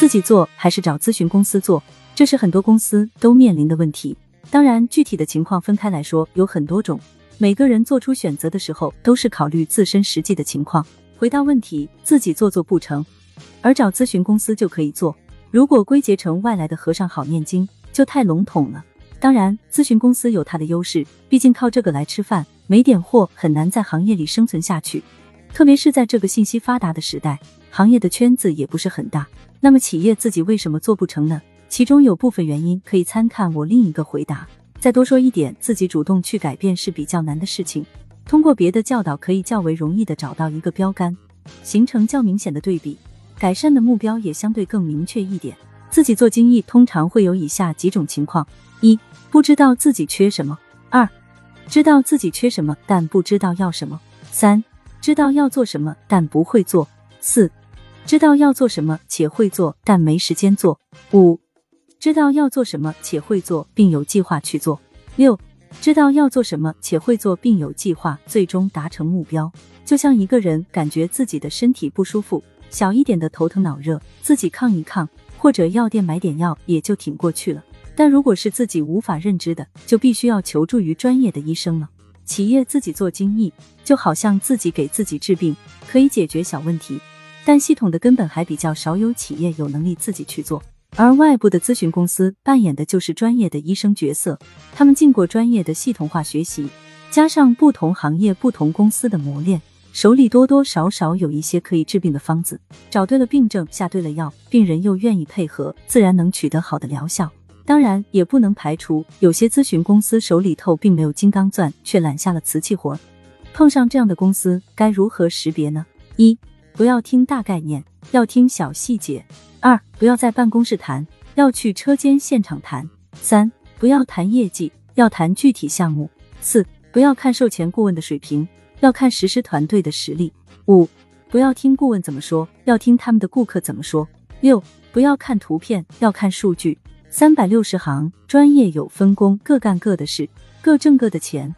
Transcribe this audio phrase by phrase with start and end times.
[0.00, 1.82] 自己做还是找咨询公司做？
[2.14, 4.16] 这是很多公司都面临的问题。
[4.48, 6.98] 当然，具体的情况分开来说有很多种，
[7.36, 10.82] 每个人做出选择的时候都是考虑自身实际的情况。
[11.18, 13.04] 回答问题，自己做做不成，
[13.60, 15.14] 而找咨询公司就可以做。
[15.50, 18.82] 如果归结成外来的和尚好念经，就太笼统了。
[19.18, 25.02] 当然，咨询公司有它的优势，毕竟靠这个来吃饭，没点货很难在行业里生存下去。
[25.52, 27.38] 特别是在这个信息发达的时代，
[27.70, 29.26] 行业的圈子也不是很大。
[29.60, 31.40] 那么，企业自己为什么做不成呢？
[31.68, 34.46] 其中有部分原因可以参看我另一个回答。
[34.78, 37.84] 再多说一点，自己主动去改变是比较难的事情。
[38.24, 41.16] 通过别的教导，可以较为容易的找到一个标杆，
[41.62, 42.96] 形成较明显的对比，
[43.38, 45.56] 改善的目标也相对更明确一点。
[45.90, 48.46] 自己做精益，通常会有以下几种情况：
[48.80, 48.98] 一、
[49.30, 50.56] 不知道自己缺什么；
[50.88, 51.08] 二、
[51.66, 53.98] 知道自己缺什么，但不知道要什么；
[54.30, 54.62] 三、
[55.00, 56.86] 知道要做什么，但不会做；
[57.20, 57.50] 四、
[58.10, 60.76] 知道要做什么且会做，但没时间做；
[61.12, 61.38] 五、
[62.00, 64.76] 知道要做什么且会做，并有计划去做；
[65.14, 65.38] 六。
[65.80, 69.52] 知道要做什么，且会做，并有计划，最终达成目标。
[69.84, 75.08] 就像一个人感觉自己的身体不舒服，小一点的头疼脑热，自己抗一抗，
[75.38, 77.62] 或者药店买点药，也就挺过去了。
[77.94, 81.88] 但如果是自己无法认知的，就必须要求助于专业的医生了。
[82.24, 83.52] 企业自己做精益，
[83.84, 85.54] 就好像自己给自己治病，
[85.88, 87.00] 可以解决小问题，
[87.44, 90.62] 但系统的根本还比较少有企业有能力自己去做。
[90.96, 94.38] 而外部的咨询公司扮演的就是专业的医生角色，
[94.74, 96.68] 他们经过专业的系统化学习，
[97.10, 102.60] 加上不同行业、不同公司的磨练，手里多多少少有一些可以治病的方子。
[102.90, 107.30] 找对了病症，下对了药，病人又愿意配合，自然能取得好的疗效。
[107.64, 112.98] 当然，也不能排除有些咨询公司手里头并没有金刚钻，却揽下了瓷器活。
[113.54, 115.86] 碰上这样的公司，该如何识别呢？
[116.16, 116.36] 一，
[116.72, 119.24] 不要听大概念，要听小细节。
[119.60, 122.88] 二，不要在办公室谈，要去车间现场谈。
[123.12, 126.08] 三，不要谈业绩，要谈具体项目。
[126.40, 128.48] 四，不要看售前顾问的水平，
[128.80, 130.32] 要看实施团队的实力。
[130.66, 130.88] 五，
[131.28, 134.08] 不要听顾问怎么说，要听他们的顾客怎么说。
[134.40, 136.78] 六，不要看图片，要看数据。
[137.10, 140.28] 三百六十行，专业有分工，各干各的事，
[140.62, 141.54] 各挣各的钱。